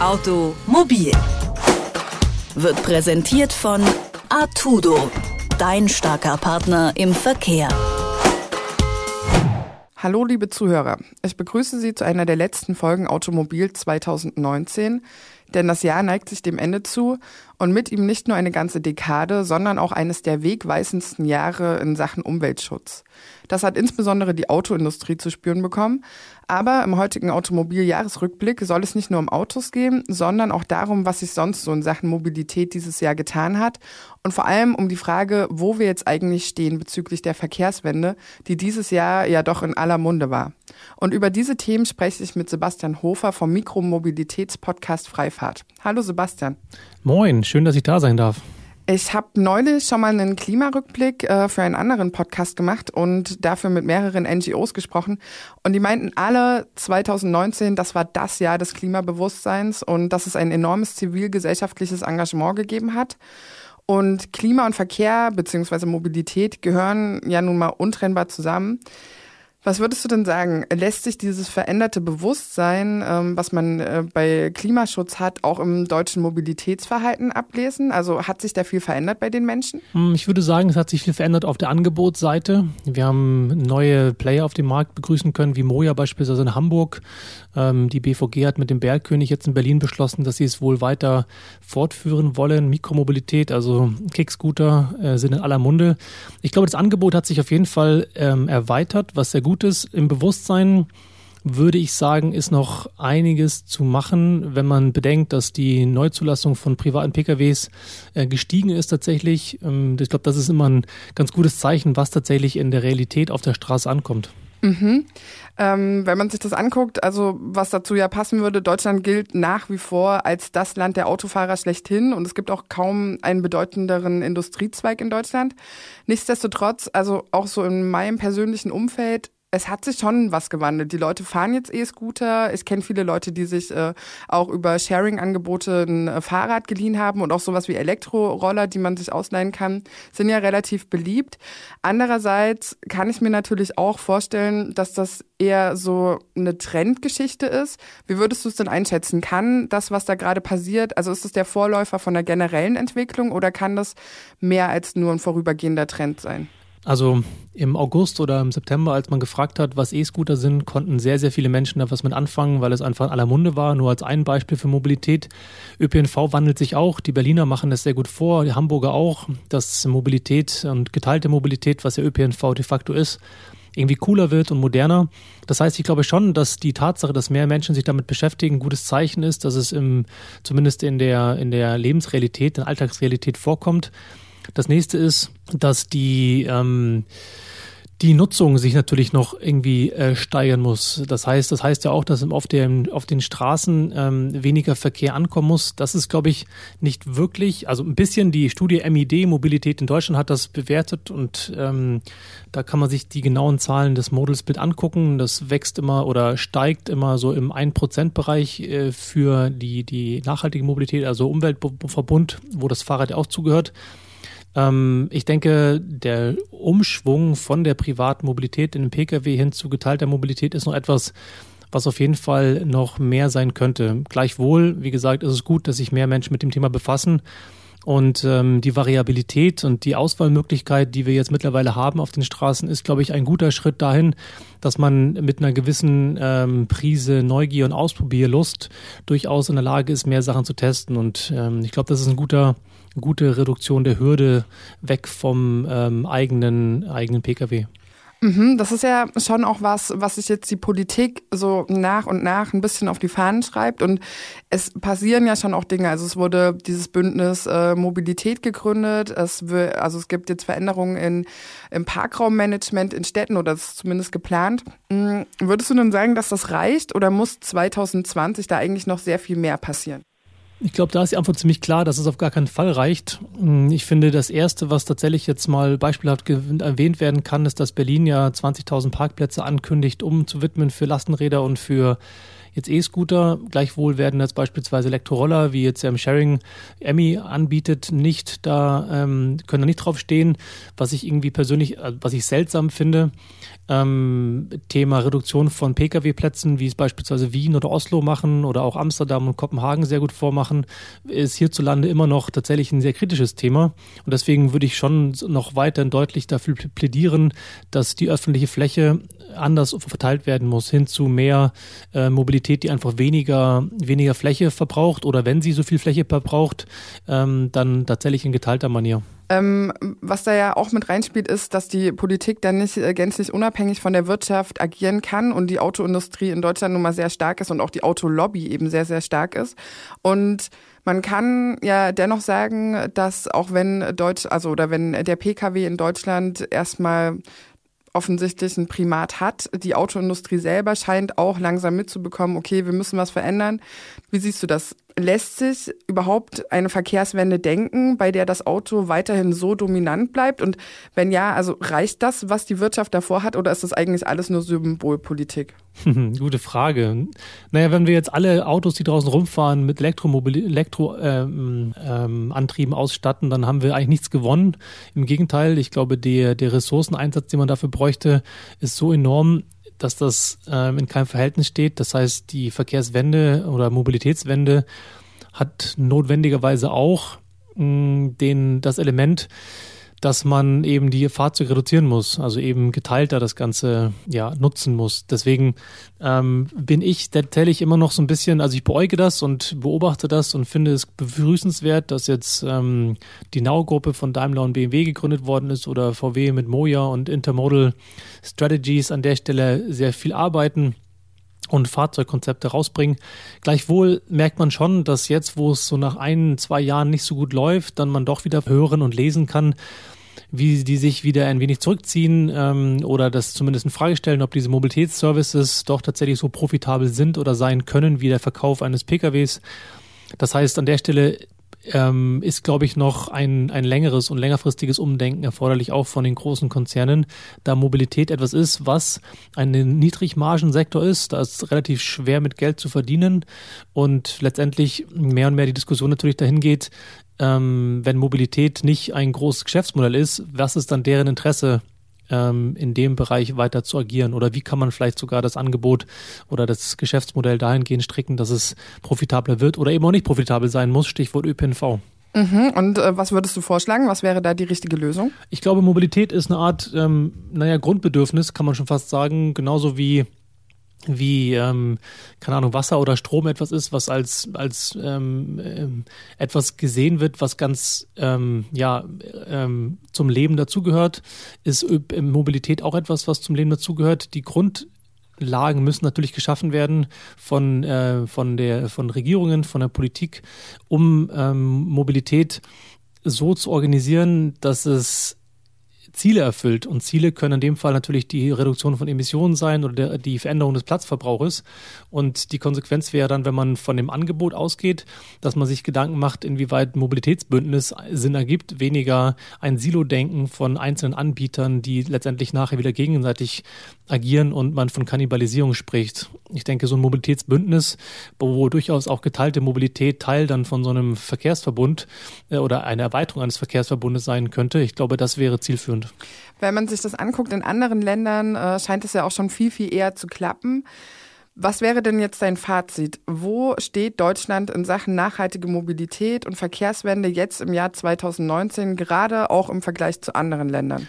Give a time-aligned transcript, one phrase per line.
[0.00, 1.12] Automobil
[2.54, 3.82] wird präsentiert von
[4.30, 5.10] Artudo,
[5.58, 7.68] dein starker Partner im Verkehr.
[9.98, 15.04] Hallo liebe Zuhörer, ich begrüße Sie zu einer der letzten Folgen Automobil 2019,
[15.52, 17.18] denn das Jahr neigt sich dem Ende zu
[17.60, 21.94] und mit ihm nicht nur eine ganze Dekade, sondern auch eines der wegweisendsten Jahre in
[21.94, 23.04] Sachen Umweltschutz.
[23.48, 26.02] Das hat insbesondere die Autoindustrie zu spüren bekommen.
[26.46, 31.20] Aber im heutigen Automobiljahresrückblick soll es nicht nur um Autos gehen, sondern auch darum, was
[31.20, 33.78] sich sonst so in Sachen Mobilität dieses Jahr getan hat.
[34.24, 38.16] Und vor allem um die Frage, wo wir jetzt eigentlich stehen bezüglich der Verkehrswende,
[38.48, 40.52] die dieses Jahr ja doch in aller Munde war.
[40.96, 45.64] Und über diese Themen spreche ich mit Sebastian Hofer vom Mikromobilitätspodcast Freifahrt.
[45.84, 46.56] Hallo Sebastian.
[47.02, 48.40] Moin, schön, dass ich da sein darf.
[48.86, 53.70] Ich habe neulich schon mal einen Klimarückblick äh, für einen anderen Podcast gemacht und dafür
[53.70, 55.18] mit mehreren NGOs gesprochen.
[55.62, 60.50] Und die meinten alle 2019, das war das Jahr des Klimabewusstseins und dass es ein
[60.50, 63.16] enormes zivilgesellschaftliches Engagement gegeben hat.
[63.86, 65.86] Und Klima und Verkehr bzw.
[65.86, 68.80] Mobilität gehören ja nun mal untrennbar zusammen.
[69.62, 70.64] Was würdest du denn sagen?
[70.72, 76.22] Lässt sich dieses veränderte Bewusstsein, ähm, was man äh, bei Klimaschutz hat, auch im deutschen
[76.22, 77.92] Mobilitätsverhalten ablesen?
[77.92, 79.82] Also hat sich da viel verändert bei den Menschen?
[79.92, 82.68] Hm, ich würde sagen, es hat sich viel verändert auf der Angebotsseite.
[82.86, 87.02] Wir haben neue Player auf dem Markt begrüßen können, wie Moja beispielsweise in Hamburg.
[87.54, 90.80] Ähm, die BVG hat mit dem Bergkönig jetzt in Berlin beschlossen, dass sie es wohl
[90.80, 91.26] weiter
[91.60, 92.70] fortführen wollen.
[92.70, 95.98] Mikromobilität, also Kickscooter äh, sind in aller Munde.
[96.40, 99.82] Ich glaube, das Angebot hat sich auf jeden Fall ähm, erweitert, was sehr gut Gutes
[99.82, 100.86] im Bewusstsein
[101.42, 106.76] würde ich sagen, ist noch einiges zu machen, wenn man bedenkt, dass die Neuzulassung von
[106.76, 107.68] privaten PKWs
[108.14, 109.58] äh, gestiegen ist tatsächlich.
[109.60, 113.32] Ähm, ich glaube, das ist immer ein ganz gutes Zeichen, was tatsächlich in der Realität
[113.32, 114.30] auf der Straße ankommt.
[114.62, 115.06] Mhm.
[115.56, 119.70] Ähm, wenn man sich das anguckt, also was dazu ja passen würde, Deutschland gilt nach
[119.70, 124.22] wie vor als das Land der Autofahrer schlechthin und es gibt auch kaum einen bedeutenderen
[124.22, 125.54] Industriezweig in Deutschland.
[126.06, 130.92] Nichtsdestotrotz, also auch so in meinem persönlichen Umfeld es hat sich schon was gewandelt.
[130.92, 132.54] Die Leute fahren jetzt E-Scooter.
[132.54, 133.94] Ich kenne viele Leute, die sich äh,
[134.28, 138.96] auch über Sharing-Angebote ein äh, Fahrrad geliehen haben und auch sowas wie Elektroroller, die man
[138.96, 141.38] sich ausleihen kann, sind ja relativ beliebt.
[141.82, 147.80] Andererseits kann ich mir natürlich auch vorstellen, dass das eher so eine Trendgeschichte ist.
[148.06, 149.20] Wie würdest du es denn einschätzen?
[149.20, 153.32] Kann das, was da gerade passiert, also ist es der Vorläufer von der generellen Entwicklung
[153.32, 153.94] oder kann das
[154.38, 156.48] mehr als nur ein vorübergehender Trend sein?
[156.84, 161.18] Also im August oder im September, als man gefragt hat, was E-Scooter sind, konnten sehr,
[161.18, 163.74] sehr viele Menschen da was mit anfangen, weil es einfach in aller Munde war.
[163.74, 165.28] Nur als ein Beispiel für Mobilität.
[165.78, 167.00] ÖPNV wandelt sich auch.
[167.00, 171.84] Die Berliner machen das sehr gut vor, die Hamburger auch, dass Mobilität und geteilte Mobilität,
[171.84, 173.20] was ja ÖPNV de facto ist,
[173.76, 175.08] irgendwie cooler wird und moderner.
[175.46, 178.60] Das heißt, ich glaube schon, dass die Tatsache, dass mehr Menschen sich damit beschäftigen, ein
[178.60, 180.06] gutes Zeichen ist, dass es im,
[180.44, 183.92] zumindest in der, in der Lebensrealität, in der Alltagsrealität vorkommt.
[184.54, 187.04] Das nächste ist, dass die ähm,
[188.02, 191.02] die Nutzung sich natürlich noch irgendwie äh, steigern muss.
[191.06, 195.14] Das heißt, das heißt ja auch, dass auf, dem, auf den Straßen ähm, weniger Verkehr
[195.14, 195.76] ankommen muss.
[195.76, 196.46] Das ist, glaube ich,
[196.80, 201.52] nicht wirklich, also ein bisschen die Studie MID Mobilität in Deutschland hat das bewertet und
[201.56, 202.00] ähm,
[202.52, 205.18] da kann man sich die genauen Zahlen des Models angucken.
[205.18, 211.04] Das wächst immer oder steigt immer so im 1%-Bereich äh, für die, die nachhaltige Mobilität,
[211.04, 213.74] also Umweltverbund, wo das Fahrrad ja auch zugehört.
[214.54, 220.06] Ähm, ich denke, der Umschwung von der privaten Mobilität in den Pkw hin zu geteilter
[220.06, 221.12] Mobilität ist noch etwas,
[221.72, 224.02] was auf jeden Fall noch mehr sein könnte.
[224.08, 227.22] Gleichwohl, wie gesagt, ist es gut, dass sich mehr Menschen mit dem Thema befassen.
[227.84, 232.68] Und ähm, die Variabilität und die Auswahlmöglichkeit, die wir jetzt mittlerweile haben auf den Straßen,
[232.68, 234.14] ist, glaube ich, ein guter Schritt dahin,
[234.60, 238.68] dass man mit einer gewissen ähm, Prise Neugier und Ausprobierlust
[239.06, 240.96] durchaus in der Lage ist, mehr Sachen zu testen.
[240.96, 242.54] Und ähm, ich glaube, das ist ein guter,
[243.00, 244.44] gute Reduktion der Hürde
[244.82, 247.64] weg vom ähm, eigenen, eigenen Pkw.
[248.22, 252.22] Mhm, das ist ja schon auch was, was sich jetzt die Politik so nach und
[252.22, 253.80] nach ein bisschen auf die Fahnen schreibt.
[253.80, 254.00] Und
[254.50, 255.88] es passieren ja schon auch Dinge.
[255.88, 259.10] Also es wurde dieses Bündnis äh, Mobilität gegründet.
[259.10, 261.24] Es will, also es gibt jetzt Veränderungen in,
[261.70, 264.64] im Parkraummanagement in Städten oder das ist zumindest geplant.
[264.90, 265.24] Mhm.
[265.38, 269.36] Würdest du denn sagen, dass das reicht oder muss 2020 da eigentlich noch sehr viel
[269.36, 270.02] mehr passieren?
[270.62, 273.20] Ich glaube, da ist die Antwort ziemlich klar, dass es auf gar keinen Fall reicht.
[273.38, 277.72] Hm, ich finde, das Erste, was tatsächlich jetzt mal beispielhaft erwähnt werden kann, ist, dass
[277.72, 281.98] Berlin ja 20.000 Parkplätze ankündigt, um zu widmen für Lastenräder und für
[282.52, 283.38] jetzt E-Scooter.
[283.50, 286.40] Gleichwohl werden jetzt beispielsweise Elektroroller, wie jetzt ähm, Sharing
[286.80, 290.36] Emmy anbietet, nicht da, ähm, können da nicht drauf stehen,
[290.76, 293.12] was ich irgendwie persönlich, äh, was ich seltsam finde.
[293.68, 299.28] Ähm, Thema Reduktion von Pkw-Plätzen, wie es beispielsweise Wien oder Oslo machen oder auch Amsterdam
[299.28, 300.66] und Kopenhagen sehr gut vormachen,
[301.06, 303.74] ist hierzulande immer noch tatsächlich ein sehr kritisches Thema.
[304.04, 307.32] Und deswegen würde ich schon noch weiterhin deutlich dafür plädieren,
[307.70, 308.98] dass die öffentliche Fläche
[309.36, 311.52] anders verteilt werden muss, hin zu mehr
[311.94, 316.66] äh, Mobilität, die einfach weniger, weniger Fläche verbraucht oder wenn sie so viel Fläche verbraucht,
[317.08, 319.02] ähm, dann tatsächlich in geteilter Manier.
[319.30, 323.32] Ähm, was da ja auch mit reinspielt, ist, dass die Politik dann nicht äh, gänzlich
[323.32, 327.40] unabhängig von der Wirtschaft agieren kann und die Autoindustrie in Deutschland nun mal sehr stark
[327.40, 329.56] ist und auch die Autolobby eben sehr, sehr stark ist.
[330.02, 330.48] Und
[330.84, 335.76] man kann ja dennoch sagen, dass auch wenn Deutsch, also oder wenn der Pkw in
[335.76, 337.18] Deutschland erstmal
[337.92, 339.50] offensichtlich ein Primat hat.
[339.52, 343.60] Die Autoindustrie selber scheint auch langsam mitzubekommen, okay, wir müssen was verändern.
[344.10, 344.76] Wie siehst du das?
[345.02, 350.42] Lässt sich überhaupt eine Verkehrswende denken, bei der das Auto weiterhin so dominant bleibt?
[350.42, 350.56] Und
[350.94, 354.30] wenn ja, also reicht das, was die Wirtschaft davor hat, oder ist das eigentlich alles
[354.30, 355.54] nur Symbolpolitik?
[356.18, 357.06] Gute Frage.
[357.50, 362.32] Naja, wenn wir jetzt alle Autos, die draußen rumfahren, mit Elektroantrieben Elektro, ähm, ähm,
[362.74, 364.56] ausstatten, dann haben wir eigentlich nichts gewonnen.
[364.94, 368.22] Im Gegenteil, ich glaube, der, der Ressourceneinsatz, den man dafür bräuchte,
[368.60, 369.44] ist so enorm,
[369.82, 371.80] dass das ähm, in keinem Verhältnis steht.
[371.80, 374.64] Das heißt, die Verkehrswende oder Mobilitätswende
[375.32, 377.18] hat notwendigerweise auch
[377.56, 379.28] mh, den, das Element,
[380.00, 385.06] dass man eben die Fahrzeuge reduzieren muss, also eben geteilter das Ganze ja nutzen muss.
[385.06, 385.54] Deswegen
[386.00, 390.08] ähm, bin ich tatsächlich immer noch so ein bisschen, also ich beäuge das und beobachte
[390.08, 392.96] das und finde es begrüßenswert, dass jetzt ähm,
[393.34, 397.74] die Nau-Gruppe von Daimler und BMW gegründet worden ist oder VW mit Moja und Intermodal
[398.22, 400.74] Strategies an der Stelle sehr viel arbeiten
[401.50, 402.96] und Fahrzeugkonzepte rausbringen.
[403.42, 407.14] Gleichwohl merkt man schon, dass jetzt, wo es so nach ein, zwei Jahren nicht so
[407.14, 409.54] gut läuft, dann man doch wieder hören und lesen kann,
[410.32, 414.30] wie die sich wieder ein wenig zurückziehen ähm, oder das zumindest in Frage stellen, ob
[414.32, 419.40] diese Mobilitätsservices doch tatsächlich so profitabel sind oder sein können wie der Verkauf eines PKWs.
[420.18, 421.18] Das heißt, an der Stelle
[421.64, 426.14] ähm, ist, glaube ich, noch ein, ein längeres und längerfristiges Umdenken erforderlich, auch von den
[426.14, 427.06] großen Konzernen,
[427.44, 429.00] da Mobilität etwas ist, was
[429.36, 431.12] ein Niedrigmargensektor ist.
[431.12, 433.24] Da ist relativ schwer mit Geld zu verdienen
[433.72, 436.70] und letztendlich mehr und mehr die Diskussion natürlich dahin geht,
[437.18, 441.60] ähm, wenn Mobilität nicht ein großes Geschäftsmodell ist, was ist dann deren Interesse
[442.10, 444.14] ähm, in dem Bereich weiter zu agieren?
[444.14, 445.86] Oder wie kann man vielleicht sogar das Angebot
[446.28, 450.70] oder das Geschäftsmodell dahingehend stricken, dass es profitabler wird oder eben auch nicht profitabel sein
[450.70, 450.86] muss?
[450.86, 451.78] Stichwort ÖPNV.
[452.14, 452.52] Mhm.
[452.56, 453.86] Und äh, was würdest du vorschlagen?
[453.88, 455.12] Was wäre da die richtige Lösung?
[455.30, 459.78] Ich glaube, Mobilität ist eine Art, ähm, naja, Grundbedürfnis, kann man schon fast sagen, genauso
[459.78, 460.06] wie
[460.86, 461.78] wie, ähm,
[462.20, 465.84] keine Ahnung, Wasser oder Strom etwas ist, was als, als ähm, ähm,
[466.18, 468.84] etwas gesehen wird, was ganz ähm, ja,
[469.26, 471.02] ähm, zum Leben dazugehört,
[471.44, 471.66] ist
[472.00, 474.14] Mobilität auch etwas, was zum Leben dazugehört.
[474.14, 476.86] Die Grundlagen müssen natürlich geschaffen werden
[477.16, 480.22] von, äh, von, der, von Regierungen, von der Politik,
[480.68, 482.40] um ähm, Mobilität
[483.04, 485.19] so zu organisieren, dass es
[485.92, 486.66] Ziele erfüllt.
[486.66, 490.18] Und Ziele können in dem Fall natürlich die Reduktion von Emissionen sein oder der, die
[490.18, 491.44] Veränderung des Platzverbrauches.
[491.90, 494.84] Und die Konsequenz wäre dann, wenn man von dem Angebot ausgeht,
[495.20, 501.62] dass man sich Gedanken macht, inwieweit Mobilitätsbündnis Sinn ergibt, weniger ein Silo-Denken von einzelnen Anbietern,
[501.62, 503.44] die letztendlich nachher wieder gegenseitig
[503.88, 506.10] agieren und man von Kannibalisierung spricht.
[506.32, 507.76] Ich denke, so ein Mobilitätsbündnis,
[508.18, 511.86] wo durchaus auch geteilte Mobilität Teil dann von so einem Verkehrsverbund
[512.30, 515.79] äh, oder eine Erweiterung eines Verkehrsverbundes sein könnte, ich glaube, das wäre zielführend.
[516.40, 519.50] Wenn man sich das anguckt, in anderen Ländern äh, scheint es ja auch schon viel,
[519.50, 520.64] viel eher zu klappen.
[521.34, 523.00] Was wäre denn jetzt dein Fazit?
[523.06, 529.48] Wo steht Deutschland in Sachen nachhaltige Mobilität und Verkehrswende jetzt im Jahr 2019, gerade auch
[529.48, 530.88] im Vergleich zu anderen Ländern?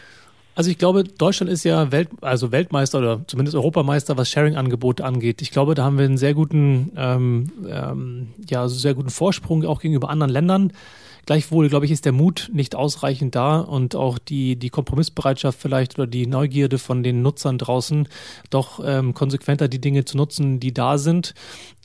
[0.54, 5.42] Also ich glaube, Deutschland ist ja Welt, also Weltmeister oder zumindest Europameister, was Sharing-Angebote angeht.
[5.42, 9.80] Ich glaube, da haben wir einen sehr guten, ähm, ähm, ja, sehr guten Vorsprung auch
[9.80, 10.74] gegenüber anderen Ländern.
[11.26, 15.98] Gleichwohl, glaube ich, ist der Mut nicht ausreichend da und auch die, die Kompromissbereitschaft vielleicht
[15.98, 18.08] oder die Neugierde von den Nutzern draußen,
[18.50, 21.34] doch ähm, konsequenter die Dinge zu nutzen, die da sind.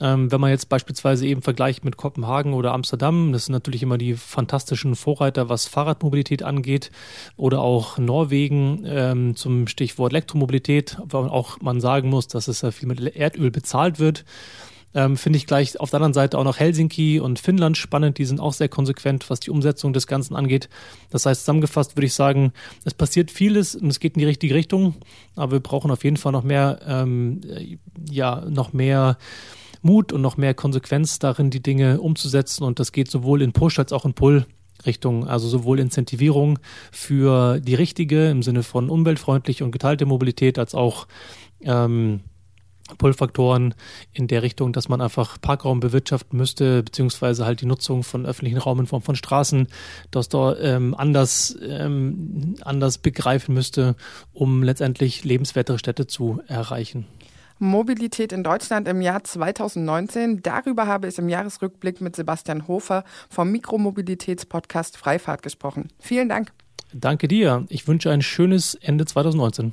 [0.01, 3.99] Ähm, wenn man jetzt beispielsweise eben vergleicht mit Kopenhagen oder Amsterdam, das sind natürlich immer
[3.99, 6.91] die fantastischen Vorreiter, was Fahrradmobilität angeht,
[7.37, 12.71] oder auch Norwegen ähm, zum Stichwort Elektromobilität, weil auch man sagen muss, dass es ja
[12.71, 14.25] viel mit Erdöl bezahlt wird.
[14.97, 18.17] Ähm, Finde ich gleich auf der anderen Seite auch noch Helsinki und Finnland spannend.
[18.17, 20.71] Die sind auch sehr konsequent, was die Umsetzung des Ganzen angeht.
[21.11, 22.55] Das heißt, zusammengefasst würde ich sagen,
[22.87, 24.95] es passiert vieles und es geht in die richtige Richtung.
[25.37, 27.43] Aber wir brauchen auf jeden Fall noch mehr, ähm,
[28.11, 29.19] ja, noch mehr
[29.83, 32.65] Mut und noch mehr Konsequenz darin, die Dinge umzusetzen.
[32.65, 34.47] Und das geht sowohl in Push als auch in Pull.
[34.85, 36.59] Richtung, also sowohl Incentivierung
[36.93, 41.09] für die richtige im Sinne von umweltfreundlich und geteilte Mobilität, als auch
[41.63, 42.21] ähm,
[42.99, 43.75] Pull-Faktoren
[44.13, 48.59] in der Richtung, dass man einfach Parkraum bewirtschaften müsste, beziehungsweise halt die Nutzung von öffentlichen
[48.59, 49.69] Raum in Form von Straßen,
[50.11, 53.97] das da ähm, anders, ähm, anders begreifen müsste,
[54.33, 57.07] um letztendlich lebenswertere Städte zu erreichen.
[57.59, 60.43] Mobilität in Deutschland im Jahr 2019.
[60.43, 65.89] Darüber habe ich im Jahresrückblick mit Sebastian Hofer vom Mikromobilitätspodcast Freifahrt gesprochen.
[65.99, 66.53] Vielen Dank.
[66.93, 67.65] Danke dir.
[67.69, 69.73] Ich wünsche ein schönes Ende 2019.